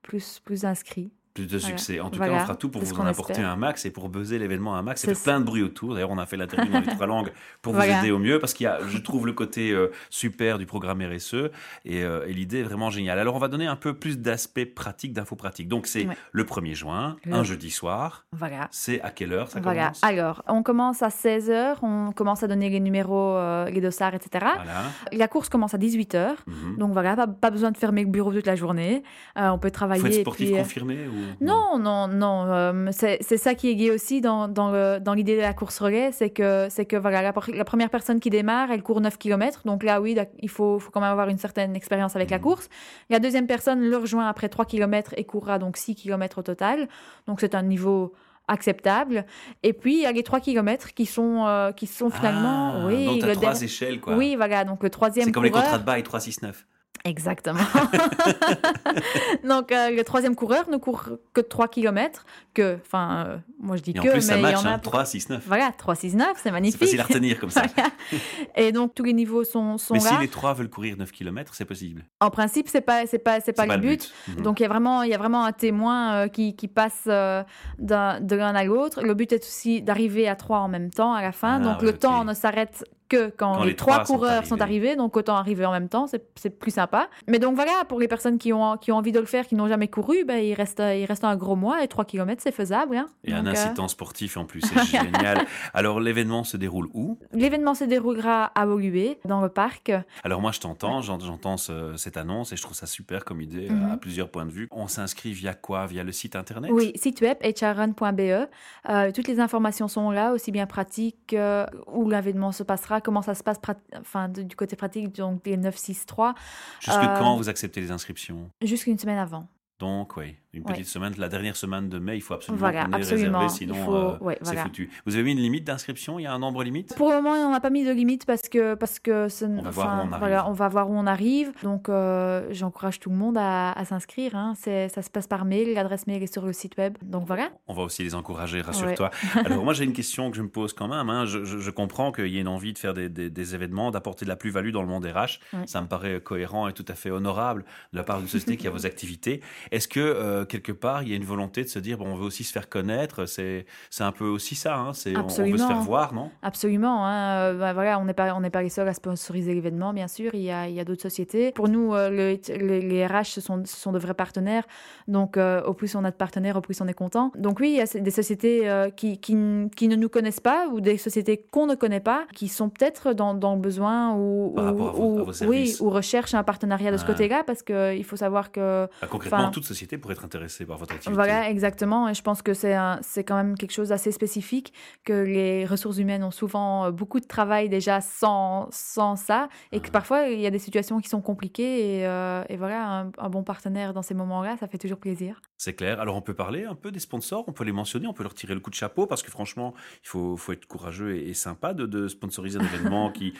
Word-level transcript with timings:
plus, 0.02 0.40
plus 0.40 0.62
d'inscrits. 0.62 1.12
Plus 1.34 1.46
de 1.48 1.58
Voilà. 1.58 1.66
succès. 1.78 2.00
En 2.00 2.10
tout 2.10 2.18
Voilà, 2.18 2.34
cas, 2.34 2.40
on 2.40 2.44
fera 2.44 2.56
tout 2.56 2.70
pour 2.70 2.82
vous 2.82 3.00
en 3.00 3.06
apporter 3.06 3.34
espère. 3.34 3.50
un 3.50 3.56
max 3.56 3.86
et 3.86 3.92
pour 3.92 4.10
buzzer 4.10 4.38
l'événement 4.40 4.76
un 4.76 4.82
max 4.82 5.04
et 5.04 5.08
faire 5.14 5.24
plein 5.24 5.40
de 5.40 5.46
bruit 5.46 5.64
autour. 5.64 5.94
D'ailleurs, 5.94 6.12
on 6.12 6.18
a 6.18 6.26
fait 6.26 6.38
l'interview 6.38 6.72
dans 6.72 6.80
les 6.82 6.88
trois 6.88 7.08
langues 7.08 7.32
pour 7.62 7.74
vous 7.74 7.80
Voilà. 7.80 8.00
aider 8.00 8.12
au 8.12 8.20
mieux 8.20 8.40
parce 8.40 8.54
qu'il 8.54 8.66
y 8.66 8.68
a, 8.68 8.80
je 8.88 8.98
trouve, 8.98 9.26
le 9.26 9.34
côté 9.34 9.72
euh, 9.72 9.92
super 10.10 10.58
du 10.58 10.66
programme 10.66 11.02
RSE 11.02 11.50
et, 11.86 12.04
euh, 12.04 12.26
et 12.28 12.34
l'idée 12.34 12.60
est 12.60 12.64
vraiment 12.64 12.90
géniale. 12.90 13.20
Alors, 13.20 13.36
on 13.36 13.40
va 13.40 13.48
donner 13.48 13.68
un 13.68 13.76
peu 13.76 13.94
plus 13.94 14.18
d'aspects 14.20 14.66
pratiques, 14.76 15.14
d'infos 15.14 15.36
pratiques. 15.36 15.68
Donc, 15.68 15.88
c'est 15.88 16.06
Ouais. 16.08 16.18
le 16.32 16.44
1er 16.44 16.74
juin, 16.76 17.16
Le- 17.26 17.34
un 17.34 17.44
jeudi 17.44 17.72
soir. 17.72 18.26
Voilà. 18.32 18.68
C'est 18.72 19.02
à 19.02 19.10
quelle 19.12 19.34
heure 19.34 19.50
ça 19.50 19.60
Voilà. 19.62 19.84
commence? 19.84 20.04
Alors, 20.04 20.44
on 20.48 20.64
commence 20.64 21.02
à 21.02 21.10
16h, 21.10 21.78
on 21.84 22.12
commence 22.12 22.44
à 22.44 22.48
donner 22.48 22.70
les 22.70 22.80
numéros, 22.80 23.36
euh, 23.38 23.66
les 23.70 23.82
dossards, 23.82 24.16
etc. 24.16 24.30
Voilà. 24.56 24.84
La 25.12 25.28
course 25.28 25.50
commence 25.50 25.74
à 25.74 25.78
18h. 25.78 26.36
Mhm. 26.48 26.78
Donc 26.78 26.92
voilà, 26.94 27.16
pas, 27.16 27.28
pas 27.28 27.52
besoin 27.52 27.72
de 27.72 27.78
fermer 27.78 28.04
le 28.04 28.10
bureau 28.10 28.32
toute 28.34 28.46
la 28.48 28.56
journée. 28.56 29.04
On 29.36 29.58
peut 29.58 29.72
travailler. 29.72 30.02
Faut 30.02 30.08
être 30.08 30.18
et 30.18 30.22
sportif 30.22 30.50
puis, 30.50 30.58
confirmé 30.58 31.08
ou 31.08 31.21
Non, 31.42 31.78
non, 31.80 32.08
non. 32.08 32.46
euh, 32.52 32.90
c'est 32.92 33.22
ça 33.38 33.56
qui 33.56 33.70
est 33.70 33.76
gay 33.76 33.92
aussi 33.92 34.22
dans, 34.22 34.48
dans 34.48 35.14
l'idée 35.14 35.36
de 35.36 35.42
la 35.42 35.54
course 35.54 35.80
relais, 35.80 36.12
c'est 36.12 36.30
que, 36.30 36.68
que 36.84 36.96
voilà, 36.96 37.22
la, 37.22 37.34
la 37.54 37.66
première 37.66 37.90
personne 37.90 38.20
qui 38.20 38.30
démarre, 38.30 38.72
elle 38.72 38.84
court 38.84 39.02
9 39.02 39.18
km. 39.18 39.62
Donc 39.66 39.84
là, 39.84 40.02
oui, 40.02 40.18
il 40.40 40.50
faut, 40.50 40.80
faut 40.80 40.92
quand 40.92 41.02
même 41.02 41.12
avoir 41.12 41.30
une 41.30 41.38
certaine 41.38 41.76
expérience 41.76 42.16
avec 42.16 42.30
la 42.30 42.38
Mhm. 42.38 42.44
course. 42.44 42.70
La 43.10 43.20
deuxième 43.20 43.48
personne 43.48 43.82
le 43.82 43.98
rejoint 43.98 44.28
après 44.28 44.50
3 44.50 44.66
km 44.66 45.14
et 45.18 45.24
courra 45.24 45.60
donc 45.60 45.78
6 45.78 45.96
km 45.96 46.40
au 46.40 46.42
total. 46.44 46.88
Donc 47.28 47.40
c'est 47.42 47.56
un 47.56 47.64
niveau 47.64 48.14
acceptable. 48.48 49.26
Et 49.64 49.72
puis, 49.74 49.96
il 49.98 50.02
y 50.02 50.06
a 50.06 50.12
les 50.12 50.24
3 50.24 50.40
km 50.42 50.94
qui 50.94 51.06
sont, 51.06 51.46
euh, 51.48 51.72
qui 51.72 51.88
sont 51.88 52.10
finalement... 52.10 52.74
Ah, 52.76 52.86
oui, 52.88 53.06
donc, 53.06 53.24
le 53.24 53.36
trois 53.36 53.62
échelles, 53.62 54.02
quoi. 54.02 54.16
oui, 54.18 54.36
voilà, 54.36 54.66
donc 54.66 54.84
le 54.84 54.90
troisième 54.90 55.26
C'est 55.28 55.32
comme 55.32 55.44
les 55.44 55.52
coureur... 55.52 55.64
contrats 55.66 55.80
de 55.80 55.86
bail 55.86 56.04
369. 56.04 56.66
Exactement. 57.04 57.60
Donc, 59.44 59.72
euh, 59.72 59.90
le 59.90 60.04
troisième 60.04 60.36
coureur 60.36 60.70
ne 60.70 60.78
court 60.78 61.10
que 61.34 61.42
3 61.42 61.68
km, 61.68 62.26
que, 62.54 62.78
enfin, 62.86 63.26
euh, 63.28 63.38
moi 63.60 63.76
je 63.78 63.82
dis 63.82 63.92
Et 63.96 64.00
en 64.00 64.04
que, 64.04 64.10
plus, 64.12 64.22
ça 64.22 64.36
mais 64.36 64.42
il 64.42 64.50
y 64.50 64.52
match, 64.54 64.64
en 64.64 64.68
a... 64.68 64.74
hein, 64.74 64.80
3, 64.80 65.06
6, 65.06 65.30
9. 65.30 65.44
Voilà, 65.48 65.72
3, 65.76 65.96
6, 65.96 66.16
9, 66.16 66.28
c'est 66.36 66.44
C'est 66.44 66.52
magnifique. 66.52 66.80
facile 66.80 67.00
à 67.00 67.04
retenir 67.04 67.40
comme 67.40 67.50
ça. 67.50 67.64
Voilà. 67.76 67.90
Et 68.56 68.72
donc, 68.72 68.94
tous 68.94 69.04
les 69.04 69.14
niveaux 69.14 69.44
sont, 69.44 69.78
sont 69.78 69.94
Mais 69.96 70.00
là. 70.02 70.10
si 70.12 70.18
les 70.20 70.28
trois 70.28 70.54
veulent 70.54 70.70
courir 70.70 70.96
9 70.98 71.12
km, 71.12 71.54
c'est 71.56 71.66
possible. 71.66 72.06
En 72.20 72.30
principe, 72.30 72.68
c'est 72.70 72.82
pas, 72.82 73.06
c'est 73.08 73.20
pas, 73.20 73.40
c'est 73.42 73.54
pas, 73.54 73.64
C'est 73.66 73.78
le 73.78 73.82
but. 73.82 74.12
Mhm. 74.28 74.42
Donc, 74.44 74.60
il 74.60 74.64
y 74.64 74.66
a 74.66 74.70
vraiment, 74.70 75.04
il 75.04 75.10
y 75.10 75.14
a 75.16 75.18
vraiment 75.18 75.44
un 75.46 75.54
témoin 75.54 76.14
euh, 76.14 76.28
qui, 76.28 76.56
qui 76.56 76.68
passe 76.68 77.04
euh, 77.08 77.44
d'un- 77.80 78.20
de 78.22 78.36
l'un 78.36 78.54
à 78.54 78.64
l'autre. 78.64 79.02
Le 79.02 79.14
but 79.16 79.32
est 79.34 79.44
aussi 79.44 79.82
d'arriver 79.82 80.28
à 80.28 80.36
trois 80.36 80.60
en 80.60 80.68
même 80.68 80.92
temps 80.92 81.14
à 81.14 81.22
la 81.24 81.32
fin. 81.32 81.56
Ah, 81.56 81.60
donc, 81.60 81.80
ouais, 81.80 81.86
le 81.88 81.94
ok. 81.94 82.00
temps 82.00 82.26
ne 82.26 82.34
s'arrête 82.34 82.84
que 83.12 83.30
quand, 83.38 83.56
Quand 83.56 83.64
les, 83.64 83.72
les 83.72 83.76
trois 83.76 84.06
sont 84.06 84.14
coureurs 84.16 84.46
sont 84.46 84.62
arrivés. 84.62 84.96
Donc, 84.96 85.18
autant 85.18 85.36
arriver 85.36 85.66
en 85.66 85.72
même 85.72 85.90
temps, 85.90 86.08
c'est 86.08 86.60
plus 86.60 86.72
sympa. 86.72 87.10
Mais 87.28 87.40
donc, 87.40 87.56
voilà, 87.56 87.74
pour 87.90 88.00
les 88.00 88.08
personnes 88.08 88.38
qui 88.38 88.54
ont, 88.54 88.78
qui 88.78 88.92
ont 88.92 88.96
envie 88.98 89.12
de 89.12 89.20
le 89.20 89.26
faire, 89.26 89.46
qui 89.48 89.56
n'ont 89.56 89.68
jamais 89.68 89.88
couru, 89.88 90.24
ben, 90.26 90.38
il, 90.38 90.54
reste, 90.54 90.80
il 90.82 91.06
reste 91.06 91.24
un 91.24 91.36
gros 91.36 91.56
mois 91.56 91.84
et 91.84 91.88
3 91.88 92.06
km, 92.06 92.42
c'est 92.44 92.52
faisable. 92.52 92.96
hein. 92.98 93.08
Et 93.26 93.34
un 93.34 93.46
euh, 93.46 93.52
incitant 93.52 93.88
sportif 93.88 94.38
en 94.38 94.46
plus, 94.46 94.62
c'est 94.66 94.80
génial. 94.86 95.46
Alors 95.74 96.00
l'événement 96.00 96.44
se 96.44 96.58
déroule 96.58 96.88
où? 96.94 97.18
L'événement 97.34 97.74
se 97.76 97.84
déroulera 97.84 98.46
à 98.46 98.66
Volué, 98.66 99.20
dans 99.26 99.42
le 99.42 99.50
parc. 99.50 99.92
Alors 100.24 100.40
moi 100.42 100.52
je 100.52 100.60
t'entends, 100.60 101.02
j'en- 101.02 101.20
j'entends 101.20 101.58
ce- 101.58 101.96
cette 101.98 102.18
annonce 102.18 102.54
et 102.54 102.56
je 102.56 102.62
trouve 102.62 102.76
ça 102.76 102.86
super 102.86 103.26
comme 103.26 103.42
idée 103.42 103.68
euh, 103.70 103.74
Mhm. 103.74 103.92
à 103.92 103.98
plusieurs 103.98 104.30
points 104.30 104.46
de 104.46 104.52
vue. 104.52 104.68
On 104.72 104.88
s'inscrit 104.88 105.34
via 105.34 105.54
quoi? 105.54 105.86
Via 105.88 106.04
le 106.04 106.12
site 106.12 106.36
internet? 106.36 106.72
Oui, 106.74 106.94
site 106.96 107.22
web 107.22 107.38
hrrun.be. 107.44 108.48
Euh, 108.90 109.12
toutes 109.12 109.28
les 109.28 109.40
informations 109.40 109.88
sont 109.88 110.12
là, 110.12 110.32
aussi 110.32 110.52
bien 110.52 110.66
pratiques, 110.66 111.34
euh, 111.34 111.66
où 111.92 112.10
l'événement 112.10 112.52
se 112.52 112.64
passera, 112.64 113.01
comment 113.02 113.22
ça 113.22 113.36
se 113.36 113.44
passe 113.44 113.60
prat- 113.60 113.76
enfin, 114.00 114.30
de- 114.30 114.44
du 114.44 114.56
côté 114.56 114.76
pratique, 114.76 115.14
donc 115.16 115.46
les 115.46 115.58
963, 115.58 116.36
Jusque 116.80 116.98
euh, 116.98 117.20
quand 117.20 117.36
vous 117.38 117.50
acceptez 117.50 117.82
les 117.82 117.92
inscriptions? 117.92 118.50
Jusqu'une 118.62 118.98
semaine 118.98 119.18
avant. 119.18 119.48
Donc 119.80 120.16
oui, 120.18 120.36
une 120.54 120.64
Ouais. 120.64 120.74
petite 120.74 120.88
semaine, 120.88 121.14
la 121.18 121.30
dernière 121.30 121.56
semaine 121.56 121.88
de 121.88 121.98
mai, 121.98 122.18
il 122.18 122.22
faut 122.22 122.34
absolument 122.34 122.60
Voilà, 122.60 122.86
qu'on 122.86 122.92
ait 122.92 122.96
absolument. 122.96 123.40
réservé, 123.40 123.46
Il 123.46 123.58
sinon 123.74 123.86
faut- 123.86 123.96
euh, 123.96 124.18
ouais, 124.20 124.38
c'est 124.42 124.46
voilà. 124.48 124.64
foutu. 124.64 124.90
Vous 125.06 125.16
avez 125.16 125.24
mis 125.24 125.32
une 125.32 125.40
limite 125.40 125.64
d'inscription? 125.64 126.20
Il 126.20 126.24
y 126.24 126.26
a 126.26 126.34
un 126.34 126.40
nombre 126.40 126.64
limite? 126.64 126.94
Pour 126.96 127.10
le 127.10 127.16
moment, 127.22 127.32
on 127.32 127.52
n'a 127.52 127.60
pas 127.62 127.70
mis 127.70 127.86
de 127.86 127.92
limite 127.92 128.26
parce 128.26 128.50
que, 128.50 128.76
parce 128.76 129.00
que 129.00 129.30
ce- 129.30 129.46
On 129.46 129.62
va 129.62 129.70
voir 129.70 129.88
où 129.88 130.08
on 130.08 130.12
arrive. 130.12 130.20
voilà, 130.20 130.50
on 130.50 130.54
va 130.54 130.68
voir 130.68 130.90
où 130.90 130.94
on 130.96 131.08
arrive. 131.08 131.52
Donc, 131.64 131.88
euh, 131.90 132.48
j'encourage 132.52 133.00
tout 133.00 133.10
le 133.10 133.16
monde 133.16 133.38
à, 133.38 133.72
à 133.72 133.86
s'inscrire. 133.86 134.36
hein. 134.36 134.54
C'est- 134.58 134.90
Ça 134.90 135.02
se 135.02 135.10
passe 135.10 135.28
par 135.28 135.46
mail, 135.46 135.74
l'adresse 135.74 136.06
mail 136.08 136.22
est 136.24 136.32
sur 136.34 136.46
le 136.46 136.52
site 136.54 136.76
web. 136.78 136.98
Donc 137.02 137.26
voilà. 137.28 137.50
On 137.68 137.74
va 137.74 137.84
aussi 137.84 138.04
les 138.04 138.14
encourager, 138.16 138.62
rassure-toi. 138.62 139.10
Alors 139.46 139.64
moi 139.64 139.74
j'ai 139.74 139.86
une 139.86 139.94
question 139.94 140.30
que 140.32 140.38
je 140.38 140.42
me 140.42 140.50
pose 140.50 140.74
quand 140.74 140.88
même. 140.88 141.10
hein. 141.10 141.26
Je, 141.26 141.46
je- 141.46 141.60
je 141.60 141.72
comprends 141.72 142.12
qu'il 142.12 142.28
y 142.28 142.38
ait 142.38 142.42
une 142.42 142.48
envie 142.50 142.74
de 142.74 142.78
faire 142.78 142.94
des, 142.94 143.08
des- 143.10 143.30
des 143.30 143.56
événements, 143.56 143.90
d'apporter 143.92 144.26
de 144.26 144.30
la 144.30 144.36
plus-value 144.36 144.72
dans 144.72 144.82
le 144.82 144.88
monde 144.90 145.06
RH. 145.06 145.40
Ça 145.66 145.82
me 145.82 145.88
paraît 145.88 146.20
cohérent 146.22 146.68
et 146.68 146.74
tout 146.74 146.86
à 146.90 146.94
fait 146.96 147.10
honorable 147.12 147.64
de 147.94 147.98
la 147.98 148.04
part 148.04 148.20
d'une 148.20 148.28
société 148.28 148.58
qui 148.58 148.68
a 148.68 148.72
vos 148.72 148.86
activités. 148.86 149.42
Est-ce 149.72 149.88
que 149.88 150.00
euh, 150.02 150.41
quelque 150.46 150.72
part 150.72 151.04
il 151.04 151.10
y 151.10 151.14
a 151.14 151.16
une 151.16 151.24
volonté 151.24 151.64
de 151.64 151.70
se 151.70 151.80
dire 151.80 151.98
bon 151.98 152.08
on 152.08 152.16
veut 152.16 152.26
aussi 152.26 152.44
se 152.44 152.52
faire 152.52 152.70
connaître 152.70 153.26
C'est 153.26 153.66
un 154.00 154.12
peu 154.12 154.26
aussi 154.26 154.56
ça. 154.56 154.76
Hein. 154.78 154.94
C'est 154.94 155.16
on- 155.16 155.22
on, 155.22 155.24
veut 155.52 155.58
se 155.58 155.68
faire 155.68 155.80
voir, 155.82 156.14
non? 156.14 156.30
Absolument. 156.42 157.06
hein. 157.06 157.52
Euh, 157.52 157.54
bah, 157.58 157.74
voilà, 157.74 158.00
on 158.00 158.06
n'est 158.06 158.14
pas, 158.14 158.34
on 158.36 158.50
pas 158.50 158.62
les 158.62 158.70
seuls 158.70 158.88
à 158.88 158.94
sponsoriser 158.94 159.54
l'événement, 159.54 159.94
bien 159.94 160.08
sûr. 160.08 160.32
Il 160.34 160.42
y 160.42 160.52
a, 160.52 160.62
a 160.64 160.84
d'autres 160.84 161.02
sociétés. 161.02 161.52
Pour 161.52 161.68
nous, 161.70 161.94
euh, 161.94 162.10
le- 162.10 162.40
les, 162.58 162.82
les 162.82 163.06
RH, 163.08 163.26
ce 163.26 163.42
sont, 163.42 163.64
ce 163.66 163.76
sont 163.76 163.92
de 163.92 164.00
vrais 164.00 164.14
partenaires. 164.14 164.64
Donc, 165.08 165.38
euh, 165.38 165.62
au 165.64 165.74
plus 165.74 165.96
on 165.96 166.04
a 166.04 166.12
de 166.12 166.16
partenaires, 166.16 166.56
au 166.58 166.62
plus 166.62 166.80
on 166.82 166.88
est 166.88 166.94
content. 166.94 167.32
Donc 167.38 167.60
oui, 167.60 167.72
il 167.72 167.78
y 167.78 167.82
a 167.82 168.02
des 168.02 168.12
sociétés 168.12 168.70
euh, 168.70 168.90
qui, 168.90 169.20
qui, 169.20 169.36
qui 169.76 169.88
ne 169.88 169.96
nous 169.96 170.10
connaissent 170.10 170.40
pas 170.40 170.68
ou 170.72 170.82
des 170.82 170.98
sociétés 170.98 171.38
qu'on 171.52 171.66
ne 171.68 171.76
connaît 171.76 172.00
pas, 172.00 172.26
qui 172.34 172.48
sont 172.48 172.70
peut-être 172.70 173.14
dans, 173.14 173.34
dans 173.34 173.56
le 173.56 173.62
besoin 173.62 174.14
ou, 174.16 174.54
Par 174.56 174.74
ou- 174.76 174.78
vos- 175.26 175.46
oui, 175.46 175.76
ou 175.80 175.90
recherchent 175.90 176.34
un 176.34 176.44
partenariat 176.44 176.92
de 176.92 176.98
ce 176.98 177.06
côté-là, 177.06 177.44
parce 177.46 177.64
qu'il 177.64 178.04
faut 178.06 178.16
savoir 178.18 178.52
que 178.52 178.88
Bah, 179.02 179.08
Concrètement, 179.10 179.50
toute 179.52 179.66
société 179.66 179.98
pourrait 179.98 180.14
être 180.14 180.24
par 180.68 180.78
votre 180.78 180.94
activité. 180.94 181.14
voilà, 181.14 181.50
exactement. 181.50 182.10
Et 182.10 182.14
je 182.14 182.22
pense 182.22 182.42
que 182.42 182.54
c'est 182.54 182.76
c'est 183.02 183.24
quand 183.24 183.36
même 183.36 183.56
quelque 183.58 183.72
chose 183.72 183.90
d'assez 183.90 184.12
spécifique, 184.12 184.74
que 185.04 185.14
les 185.14 185.66
ressources 185.66 185.98
humaines 185.98 186.24
ont 186.24 186.32
souvent 186.32 186.86
euh, 186.86 186.92
beaucoup 186.92 187.20
de 187.20 187.26
travail 187.28 187.70
déjà 187.70 188.02
sans, 188.02 188.68
sans 188.72 189.16
ça, 189.16 189.50
et 189.72 189.80
que 189.80 189.88
Ah. 189.88 189.92
parfois 189.92 190.28
il 190.28 190.40
y 190.40 190.46
a 190.48 190.52
des 190.52 190.60
situations 190.60 191.00
qui 191.00 191.10
sont 191.10 191.22
compliquées. 191.22 192.00
Et, 192.00 192.08
euh, 192.08 192.44
et 192.50 192.58
voilà, 192.58 192.88
un, 193.02 193.12
un 193.18 193.30
bon 193.30 193.44
partenaire 193.44 193.94
dans 193.94 194.02
ces 194.02 194.14
moments-là, 194.14 194.58
ça 194.58 194.68
fait 194.68 194.78
toujours 194.78 195.00
plaisir. 195.00 195.42
C'est 195.58 195.74
clair. 195.74 196.00
Alors 196.00 196.16
on 196.16 196.22
peut 196.22 196.34
parler 196.34 196.66
un 196.66 196.76
peu 196.76 196.92
des 196.92 197.00
sponsors, 197.00 197.44
on 197.48 197.54
peut 197.54 197.64
les 197.64 197.72
mentionner, 197.72 198.08
on 198.08 198.14
peut 198.14 198.24
leur 198.24 198.34
tirer 198.34 198.54
le 198.54 198.60
coup 198.60 198.70
de 198.70 198.76
chapeau 198.76 199.06
parce 199.08 199.24
que 199.24 199.32
franchement, 199.32 199.74
il 200.04 200.08
faut, 200.08 200.38
faut 200.38 200.54
être 200.54 200.66
courageux 200.66 201.16
et, 201.16 201.30
et 201.30 201.34
sympa 201.34 201.74
de, 201.74 201.86
de 201.86 202.08
sponsoriser 202.08 202.60
un 202.60 202.64
événement 202.64 203.12
qui, 203.18 203.34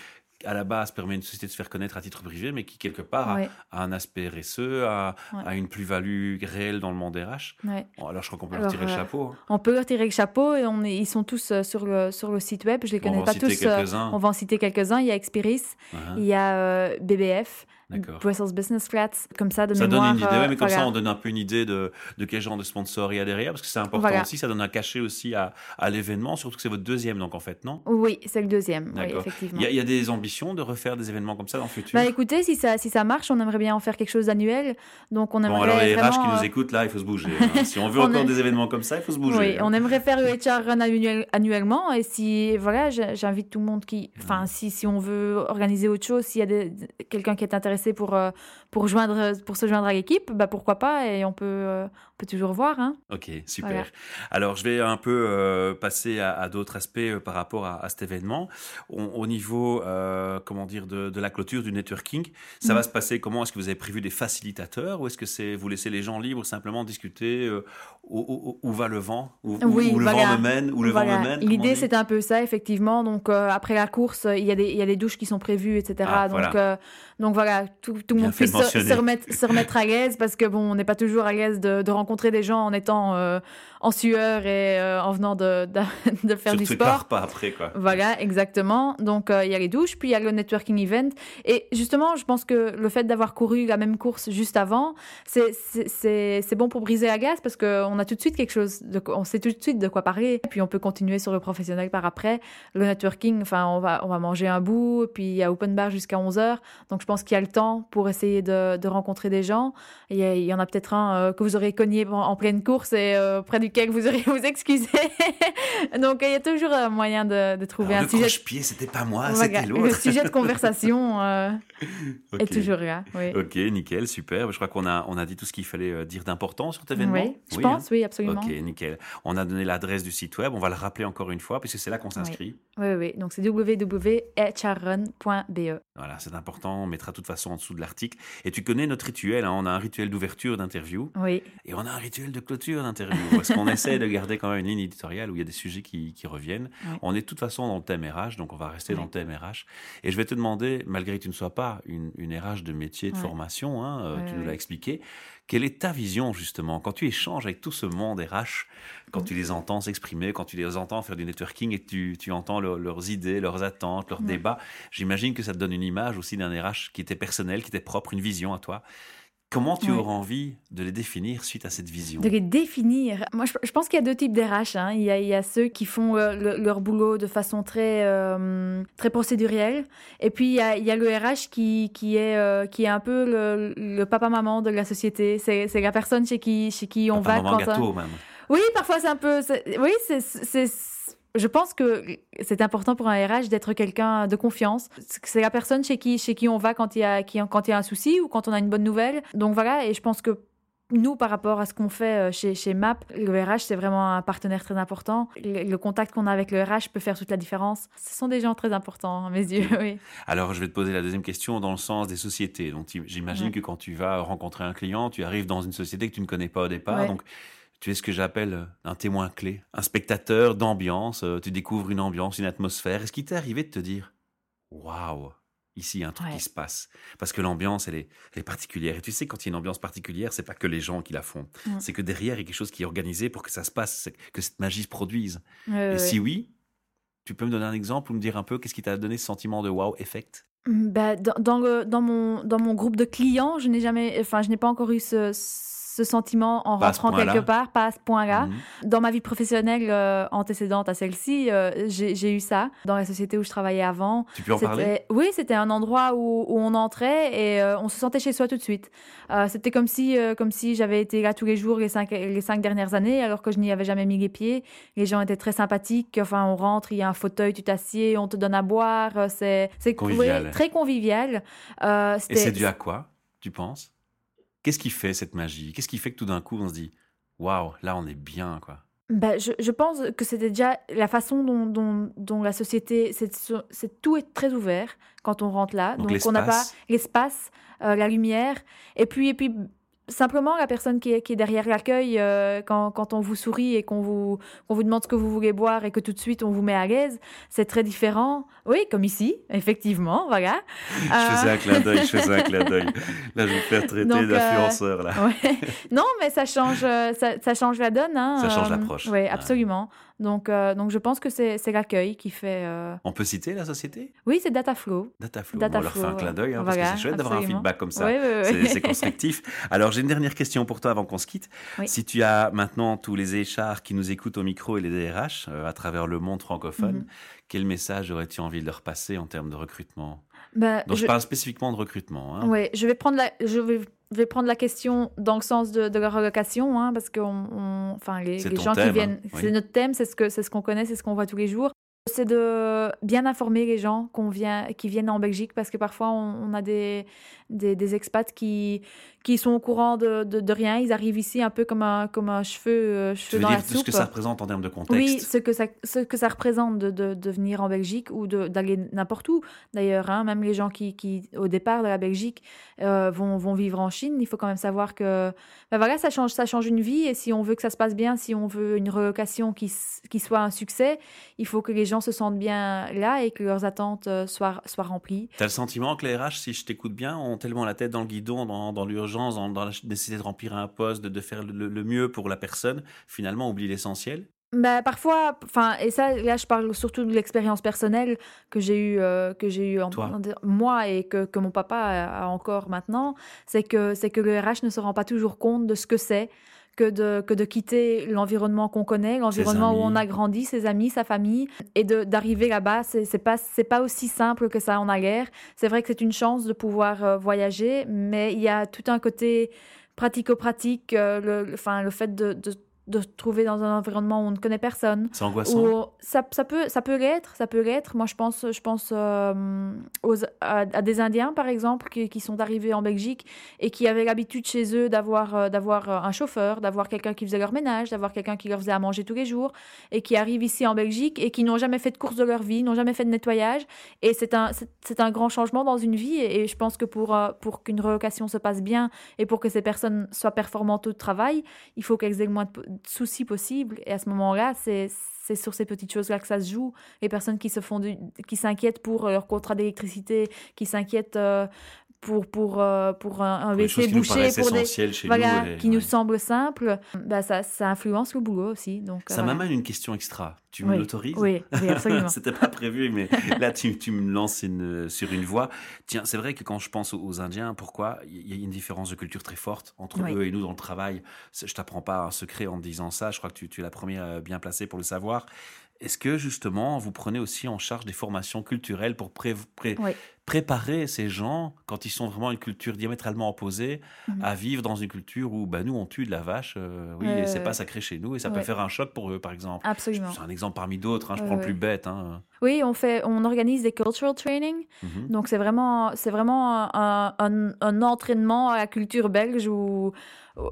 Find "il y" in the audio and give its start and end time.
15.00-15.12, 16.18-16.34, 23.14-23.20, 29.60-29.68, 29.70-29.80, 74.38-74.52, 74.70-74.82, 89.44-89.56, 90.10-90.16, 105.24-105.44, 110.10-110.54, 116.22-116.36, 145.36-145.42, 174.94-175.12, 175.20-175.34, 180.48-180.62, 180.78-180.90, 196.96-197.04, 197.68-197.74, 225.98-226.04, 229.44-229.50, 232.36-232.42, 266.92-267.02, 408.34-408.48, 468.08-468.34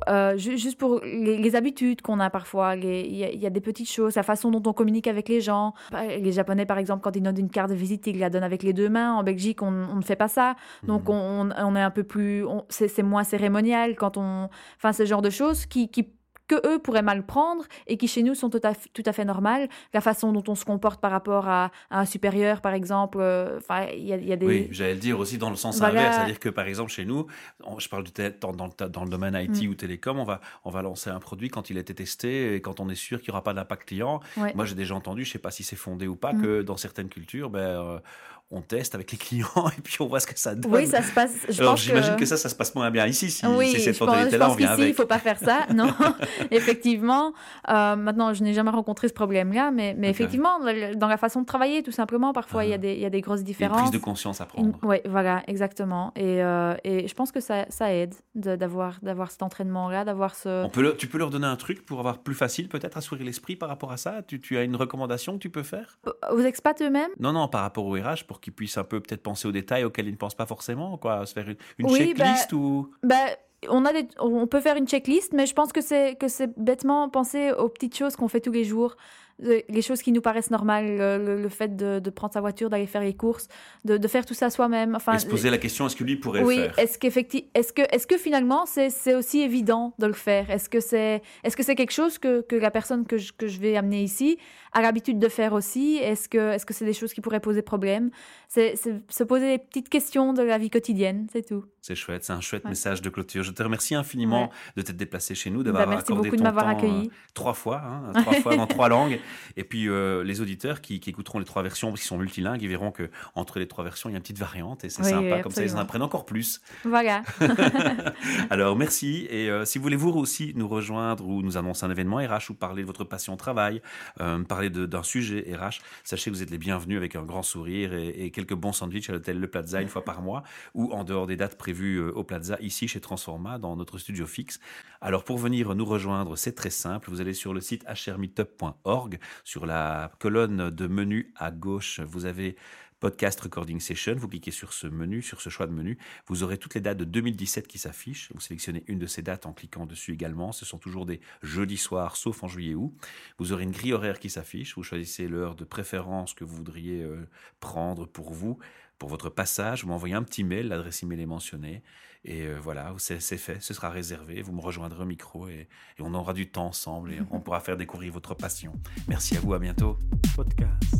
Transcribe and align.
euh, 0.10 0.38
juste 0.38 0.78
pour 0.78 1.00
les, 1.04 1.56
habitudes 1.56 2.02
qu'on 2.02 2.20
a 2.20 2.30
parfois. 2.30 2.76
Il 2.76 3.16
y, 3.16 3.46
a 3.46 3.50
des 3.50 3.62
petites 3.62 3.90
choses, 3.90 4.16
la 4.16 4.24
façon 4.24 4.52
dont 4.52 4.70
on 4.70 4.74
communique 4.74 5.08
avec 5.08 5.30
les 5.30 5.42
gens. 5.42 5.74
Les 5.94 6.32
Japonais, 6.32 6.66
par 6.66 6.78
exemple, 6.78 7.02
quand 7.02 7.16
ils 7.16 7.24
donnent 7.24 7.40
une 7.40 7.50
carte 7.50 7.70
de 7.70 7.76
visite, 7.76 8.08
ils 8.08 8.20
la 8.20 8.30
donnent 8.30 8.44
avec 8.44 8.64
les 8.64 8.74
deux 8.74 8.90
mains. 8.90 9.14
En 9.14 9.24
Belgique, 9.24 9.62
on, 9.62 9.69
ne 9.72 10.02
fait 10.02 10.16
pas 10.16 10.28
ça. 10.28 10.56
Donc, 10.84 11.04
mhm. 11.04 11.16
on, 11.16 11.50
on, 11.58 11.76
est 11.76 11.82
un 11.82 11.92
peu 11.92 12.04
plus. 12.04 12.46
C'est 12.70 13.04
moins 13.04 13.24
cérémonial 13.24 13.96
quand 13.96 14.18
on. 14.18 14.50
Enfin, 14.78 14.94
ce 14.94 15.06
genre 15.06 15.22
de 15.22 15.30
choses 15.30 15.66
qui, 15.66 15.90
qui 15.90 16.10
que 16.50 16.56
eux 16.68 16.80
pourraient 16.80 17.04
mal 17.04 17.26
prendre 17.26 17.64
et 17.88 17.96
qui 17.96 18.08
chez 18.10 18.24
nous 18.24 18.36
sont 18.36 18.50
tout 18.50 18.60
à, 18.64 18.74
tout 18.94 19.04
à 19.06 19.14
fait 19.14 19.24
normales. 19.24 19.70
La 19.94 20.02
façon 20.02 20.34
dont 20.34 20.44
on 20.48 20.56
se 20.56 20.66
comporte 20.66 21.00
par 21.00 21.12
rapport 21.12 21.48
à, 21.48 21.72
un 21.92 22.06
supérieur, 22.06 22.60
par 22.60 22.74
exemple, 22.74 23.20
euh, 23.22 23.60
il 23.96 24.06
y, 24.06 24.34
a 24.34 24.36
des... 24.36 24.46
Oui, 24.46 24.68
j'allais 24.72 24.96
le 24.96 25.00
dire 25.00 25.20
aussi 25.20 25.38
dans 25.38 25.52
le 25.52 25.56
sens 25.56 25.82
inverse, 25.82 26.16
c'est-à-dire 26.16 26.40
que 26.40 26.50
par 26.50 26.68
exemple 26.68 26.92
chez 26.92 27.06
nous, 27.06 27.28
je 27.78 27.88
parle 27.88 28.04
dans, 28.42 28.52
dans, 28.52 28.90
dans, 28.90 29.04
le 29.04 29.10
domaine 29.10 29.36
IT 29.36 29.64
mm. 29.64 29.70
ou 29.70 29.76
télécom, 29.76 30.20
on 30.20 30.24
va, 30.24 30.42
on 30.66 30.72
va 30.72 30.82
lancer 30.82 31.12
un 31.12 31.20
produit 31.20 31.50
quand 31.50 31.70
il 31.70 31.78
a 31.78 31.82
été 31.82 31.94
testé 31.94 32.56
et 32.56 32.62
quand 32.62 32.80
on 32.80 32.90
est 32.90 32.96
sûr 32.96 33.22
qu'il 33.22 33.32
n'y 33.32 33.34
aura 33.34 33.44
pas 33.44 33.54
d'impact 33.54 33.88
client. 33.88 34.20
Moi, 34.56 34.66
j'ai 34.66 34.76
déjà 34.76 34.96
entendu, 34.96 35.24
je 35.24 35.30
ne 35.30 35.34
sais 35.34 35.40
pas 35.40 35.52
si 35.52 35.64
c'est 35.64 35.76
fondé 35.76 36.08
ou 36.08 36.16
pas, 36.16 36.34
mm. 36.34 36.42
que 36.42 36.62
dans 36.64 36.78
certaines 36.78 37.10
cultures, 37.10 37.52
ben, 37.52 37.60
euh, 37.60 38.00
on 38.52 38.62
teste 38.62 38.96
avec 38.96 39.12
les 39.12 39.18
clients 39.18 39.48
et 39.78 39.82
puis 39.82 39.98
on 40.02 40.08
voit 40.08 40.20
ce 40.20 40.28
que 40.28 40.38
ça 40.40 40.56
donne. 40.56 40.74
Oui, 40.74 40.88
ça 40.88 41.04
se 41.04 41.12
passe. 41.12 41.34
Je 41.50 41.62
Alors 41.62 41.78
j'imagine 41.78 42.16
que... 42.16 42.26
ça, 42.26 42.36
ça 42.36 42.50
se 42.50 42.56
passe 42.56 42.74
moins 42.74 42.90
bien 42.90 43.06
ici. 43.06 43.30
Si, 43.30 43.46
oui, 43.46 43.68
si 43.68 43.80
cette 43.80 44.00
là 44.00 44.50
on 44.50 44.56
vient 44.56 44.72
avec. 44.72 44.86
il 44.86 44.90
ne 44.90 44.94
faut 44.94 45.06
pas 45.06 45.20
faire 45.20 45.38
ça. 45.38 45.68
Non, 45.80 45.94
effectivement. 46.52 47.34
Euh, 47.70 47.96
maintenant, 47.96 48.34
je 48.34 48.44
n'ai 48.44 48.54
jamais 48.54 48.72
rencontré 48.72 49.08
ce 49.08 49.14
problème-là, 49.14 49.72
mais, 49.72 49.94
mais 49.98 50.10
effectivement, 50.10 50.60
dans 50.96 51.08
la 51.08 51.18
façon 51.18 51.42
de 51.42 51.46
travailler, 51.46 51.84
tout 51.84 51.92
simplement, 51.92 52.34
parfois, 52.34 52.66
il, 52.66 52.70
y 52.70 52.74
a 52.74 52.76
ah. 52.76 52.80
des, 52.80 52.94
il 52.94 53.00
y 53.00 53.06
a 53.06 53.10
des 53.10 53.22
grosses 53.22 53.44
différences. 53.44 53.78
Une 53.78 53.84
prise 53.86 54.00
de 54.00 54.04
conscience 54.04 54.42
à 54.42 54.46
prendre. 54.46 54.78
Oui, 54.82 54.98
voilà, 55.06 55.44
exactement. 55.48 56.12
Et, 56.16 56.44
euh, 56.44 56.76
et 56.84 57.08
je 57.08 57.14
pense 57.14 57.32
que 57.32 57.40
ça, 57.40 57.66
ça 57.70 57.94
aide 57.94 58.16
d'avoir 58.36 58.98
cet 59.30 59.44
entraînement-là, 59.44 60.06
d'avoir 60.06 60.36
ce... 60.36 60.66
On 60.66 60.70
peut 60.70 60.96
tu 60.98 61.08
peux 61.08 61.18
leur 61.18 61.30
donner 61.30 61.48
un 61.48 61.56
truc 61.56 61.86
pour 61.86 62.00
avoir 62.00 62.20
plus 62.20 62.36
facile, 62.36 62.68
peut-être, 62.68 62.98
à 62.98 63.02
sourire 63.02 63.26
l'esprit 63.26 63.56
par 63.56 63.70
rapport 63.70 63.92
à 63.92 63.98
ça? 63.98 64.22
Tu, 64.28 64.40
tu 64.42 64.58
as 64.58 64.64
une 64.64 64.76
recommandation 64.76 65.34
que 65.34 65.40
tu 65.40 65.50
peux 65.50 65.64
faire? 65.64 66.00
Aux 66.32 66.42
expats 66.42 66.82
eux-mêmes? 66.82 67.12
Non, 67.20 67.32
non, 67.32 67.48
par 67.48 67.62
rapport 67.62 67.86
au 67.86 67.94
RH, 67.94 68.26
pour 68.28 68.39
qu'ils 68.42 68.54
puissent 68.54 68.78
un 68.78 68.84
peu 68.84 69.00
peut-être 69.00 69.24
penser 69.24 69.48
aux 69.48 69.52
détails 69.52 69.84
auxquels 69.84 70.08
ils 70.08 70.14
ne 70.14 70.18
pensent 70.18 70.36
pas 70.36 70.46
forcément, 70.46 70.98
quoi, 70.98 71.26
se 71.26 71.34
faire 71.34 71.48
une, 71.48 71.90
checklist 71.90 72.52
bah, 72.52 72.58
ou. 72.58 72.92
Bah, 73.04 73.16
on 73.68 73.86
a 73.86 73.92
on 74.20 74.48
peut 74.48 74.62
faire 74.62 74.78
une 74.78 74.88
checklist, 74.88 75.34
mais 75.34 75.46
je 75.46 75.54
pense 75.54 75.74
que 75.74 75.82
c'est 75.82 76.16
que 76.16 76.28
c'est 76.28 76.58
bêtement 76.58 77.10
penser 77.10 77.52
aux 77.52 77.68
petites 77.68 77.98
choses 77.98 78.16
qu'on 78.16 78.30
fait 78.30 78.40
tous 78.40 78.54
les 78.54 78.64
jours 78.64 78.96
les 79.42 79.82
choses 79.82 80.02
qui 80.02 80.12
nous 80.12 80.22
paraissent 80.22 80.52
normales, 80.52 80.98
le, 80.98 81.50
fait 81.50 81.76
de, 81.76 82.10
prendre 82.10 82.34
sa 82.34 82.42
voiture, 82.42 82.70
d'aller 82.70 82.88
faire 82.88 83.02
les 83.02 83.14
courses, 83.14 83.48
de, 83.86 84.08
faire 84.08 84.26
tout 84.26 84.34
ça 84.34 84.50
soi-même. 84.50 84.96
Enfin, 84.96 85.14
et 85.14 85.20
se 85.20 85.28
poser 85.28 85.50
la 85.50 85.58
question, 85.58 85.88
est-ce 85.88 85.96
que 85.96 86.04
lui 86.04 86.18
pourrait 86.18 86.44
oui, 86.44 86.58
le 86.58 86.64
faire 86.64 86.80
est-ce 86.80 86.98
est-ce 87.54 87.74
que, 87.74 87.82
est-ce 87.94 88.08
que 88.08 88.18
finalement 88.18 88.66
c'est 88.66 89.16
aussi 89.16 89.42
évident 89.42 89.94
de 90.00 90.08
le 90.08 90.14
faire? 90.14 90.50
Est-ce 90.50 90.70
que 90.70 90.80
c'est 90.80 91.22
est 91.44 91.50
-ce 91.50 91.64
c'est 91.64 91.76
quelque 91.76 91.94
chose 91.94 92.18
que, 92.18 92.42
que, 92.42 92.56
la 92.56 92.72
personne 92.72 93.06
que 93.06 93.18
je, 93.18 93.32
que 93.32 93.48
je 93.48 93.60
vais 93.60 93.78
amener 93.78 94.04
ici 94.04 94.38
a 94.74 94.82
l'habitude 94.82 95.20
de 95.20 95.30
faire 95.30 95.54
aussi 95.54 95.98
Est-ce 95.98 96.30
que 96.30 96.58
c'est 96.58 96.70
-ce 96.70 96.74
c'est 96.74 96.86
des 96.86 96.94
choses 96.94 97.14
qui 97.14 97.22
pourraient 97.22 97.40
poser 97.40 97.62
problème? 97.62 98.10
C'est 98.48 98.76
se 98.76 99.24
poser 99.24 99.58
des 99.58 99.64
petites 99.64 99.90
questions 99.90 100.34
de 100.34 100.42
la 100.42 100.58
vie 100.58 100.70
quotidienne, 100.70 101.28
c'est 101.32 101.46
tout. 101.46 101.66
C'est 101.82 101.96
chouette, 101.96 102.24
c'est 102.26 102.34
un 102.34 102.42
chouette 102.42 102.66
message 102.66 103.02
de 103.02 103.10
clôture. 103.10 103.44
Je 103.44 103.52
te 103.52 103.64
remercie 103.64 103.96
infiniment 103.96 104.52
de 104.76 104.82
t'être 104.82 104.98
déplacé 104.98 105.34
chez 105.34 105.50
nous, 105.50 105.64
d'avoir 105.64 105.86
bah, 105.86 105.96
merci 105.96 106.14
beaucoup 106.14 106.36
de 106.36 106.44
m'avoir 106.44 106.68
accueilli. 106.68 107.08
Euh, 107.08 107.32
trois 107.34 107.54
fois, 107.54 107.82
hein, 107.84 108.12
trois 108.22 108.34
fois 108.34 108.56
dans 108.56 108.68
trois 108.68 108.90
langues. 108.90 109.20
Et 109.56 109.64
puis 109.64 109.88
euh, 109.88 110.24
les 110.24 110.42
auditeurs 110.42 110.82
qui, 110.82 111.02
écouteront 111.08 111.40
les 111.40 111.46
trois 111.46 111.64
versions, 111.64 111.90
parce 111.90 112.02
qu'ils 112.02 112.08
sont 112.08 112.18
multilingues, 112.18 112.62
ils 112.62 112.68
verront 112.68 112.92
que 112.92 113.10
entre 113.34 113.60
les 113.60 113.68
trois 113.68 113.84
versions, 113.84 114.10
il 114.10 114.14
y 114.14 114.16
a 114.16 114.18
une 114.18 114.22
petite 114.22 114.40
variante 114.40 114.84
et 114.84 114.90
c'est 114.90 115.04
sympa. 115.04 115.42
Comme 115.42 115.52
ça, 115.52 115.64
ils 115.64 115.76
en 115.76 115.80
apprennent 115.80 116.02
encore 116.02 116.26
plus. 116.26 116.62
Voilà. 116.84 117.24
Alors 118.50 118.76
merci. 118.76 119.28
Et 119.30 119.50
euh, 119.50 119.64
si 119.66 119.78
vous 119.78 119.84
voulez 119.84 119.96
vous 119.96 120.10
aussi 120.10 120.54
nous 120.56 120.68
rejoindre 120.68 121.26
ou 121.26 121.42
nous 121.42 121.58
annoncer 121.58 121.86
un 121.86 121.92
événement 121.92 122.18
RH 122.18 122.52
ou 122.52 122.54
parler 122.54 122.82
de 122.82 122.88
votre 122.88 123.04
passion 123.04 123.34
au 123.34 123.38
travail, 123.38 123.82
parler 124.60 124.88
d'un 124.88 125.04
sujet 125.04 125.46
RH, 125.56 125.80
sachez 126.04 126.30
que 126.30 126.36
vous 126.36 126.44
êtes 126.44 126.50
les 126.50 126.58
bienvenus 126.58 126.98
avec 126.98 127.16
un 127.16 127.24
grand 127.24 127.44
sourire 127.44 127.94
et, 127.94 128.10
et 128.10 128.32
quelques 128.32 128.54
bons 128.54 128.74
sandwichs 128.74 129.10
à 129.10 129.14
l'hôtel 129.14 129.40
Le 129.40 129.48
Plaza 129.48 129.82
une 129.82 129.88
fois 129.88 130.04
par 130.04 130.22
mois 130.22 130.44
ou 130.74 130.92
en 130.92 131.06
dehors 131.06 131.28
des 131.28 131.38
dates 131.38 131.58
prévues 131.58 132.02
au 132.02 132.24
Plaza 132.26 132.58
ici 132.60 132.88
chez 132.90 133.00
Transforma 133.00 133.58
dans 133.58 133.78
notre 133.78 133.98
studio 133.98 134.26
fixe. 134.28 134.60
Alors 135.00 135.24
pour 135.24 135.38
venir 135.38 135.74
nous 135.76 135.86
rejoindre, 135.86 136.36
c'est 136.36 136.56
très 136.56 136.72
simple. 136.72 137.10
Vous 137.10 137.22
allez 137.22 137.34
sur 137.34 137.54
le 137.54 137.62
site 137.62 137.86
hrmeetup.org 137.88 139.20
sur 139.46 139.66
la 139.66 140.12
colonne 140.20 140.70
de 140.70 140.88
menu 140.88 141.32
à 141.38 141.52
gauche, 141.52 142.02
vous 142.02 142.26
avez 142.26 142.58
Podcast 143.00 143.40
Recording 143.40 143.80
Session. 143.80 144.16
Vous 144.18 144.28
cliquez 144.28 144.52
sur 144.52 144.74
ce 144.74 144.88
menu, 144.88 145.22
sur 145.22 145.42
ce 145.42 145.50
choix 145.50 145.68
de 145.68 145.72
menu. 145.72 145.98
Vous 146.28 146.44
aurez 146.44 146.58
toutes 146.58 146.76
les 146.76 146.82
dates 146.82 146.98
de 146.98 147.06
2017 147.06 147.68
qui 147.68 147.78
s'affichent. 147.78 148.30
Vous 148.34 148.42
sélectionnez 148.42 148.84
une 148.88 149.00
de 149.00 149.06
ces 149.06 149.22
dates 149.22 149.46
en 149.46 149.54
cliquant 149.54 149.86
dessus 149.86 150.14
également. 150.14 150.52
Ce 150.52 150.66
sont 150.66 150.78
toujours 150.78 151.06
des 151.06 151.22
jeudis 151.42 151.78
soirs, 151.78 152.16
sauf 152.16 152.44
en 152.44 152.48
juillet 152.48 152.76
août. 152.76 152.94
Vous 153.38 153.54
aurez 153.54 153.64
une 153.64 153.72
grille 153.72 153.94
horaire 153.94 154.20
qui 154.20 154.30
s'affiche. 154.30 154.76
Vous 154.76 154.84
choisissez 154.84 155.28
l'heure 155.28 155.56
de 155.56 155.64
préférence 155.64 156.34
que 156.34 156.44
vous 156.44 156.56
voudriez 156.56 157.04
euh, 157.04 157.28
prendre 157.60 158.06
pour 158.06 158.34
vous 158.34 158.60
pour 159.00 159.10
votre 159.10 159.30
passage, 159.30 159.84
vous 159.84 159.90
m'envoyez 159.90 160.14
un 160.14 160.24
petit 160.24 160.44
mail, 160.44 160.68
l'adresse 160.68 161.02
email 161.04 161.22
est 161.22 161.26
mentionnée, 161.26 161.82
et 162.26 162.44
euh, 162.44 162.60
voilà, 162.62 162.94
c'est 162.98 163.20
fait, 163.20 163.62
ce 163.62 163.74
sera 163.74 163.90
réservé, 163.90 164.42
vous 164.42 164.52
me 164.52 164.60
rejoindrez 164.60 165.02
au 165.02 165.06
micro, 165.06 165.48
et, 165.48 165.70
et 165.98 166.02
on 166.02 166.14
aura 166.14 166.34
du 166.34 166.52
temps 166.52 166.68
ensemble, 166.68 167.14
et 167.14 167.20
on 167.32 167.40
pourra 167.40 167.62
faire 167.62 167.78
découvrir 167.78 168.12
votre 168.12 168.36
passion. 168.36 168.74
Merci 169.08 169.38
à 169.38 169.40
vous, 169.40 169.54
à 169.54 169.60
bientôt. 169.60 169.98
Podcast. 170.36 170.96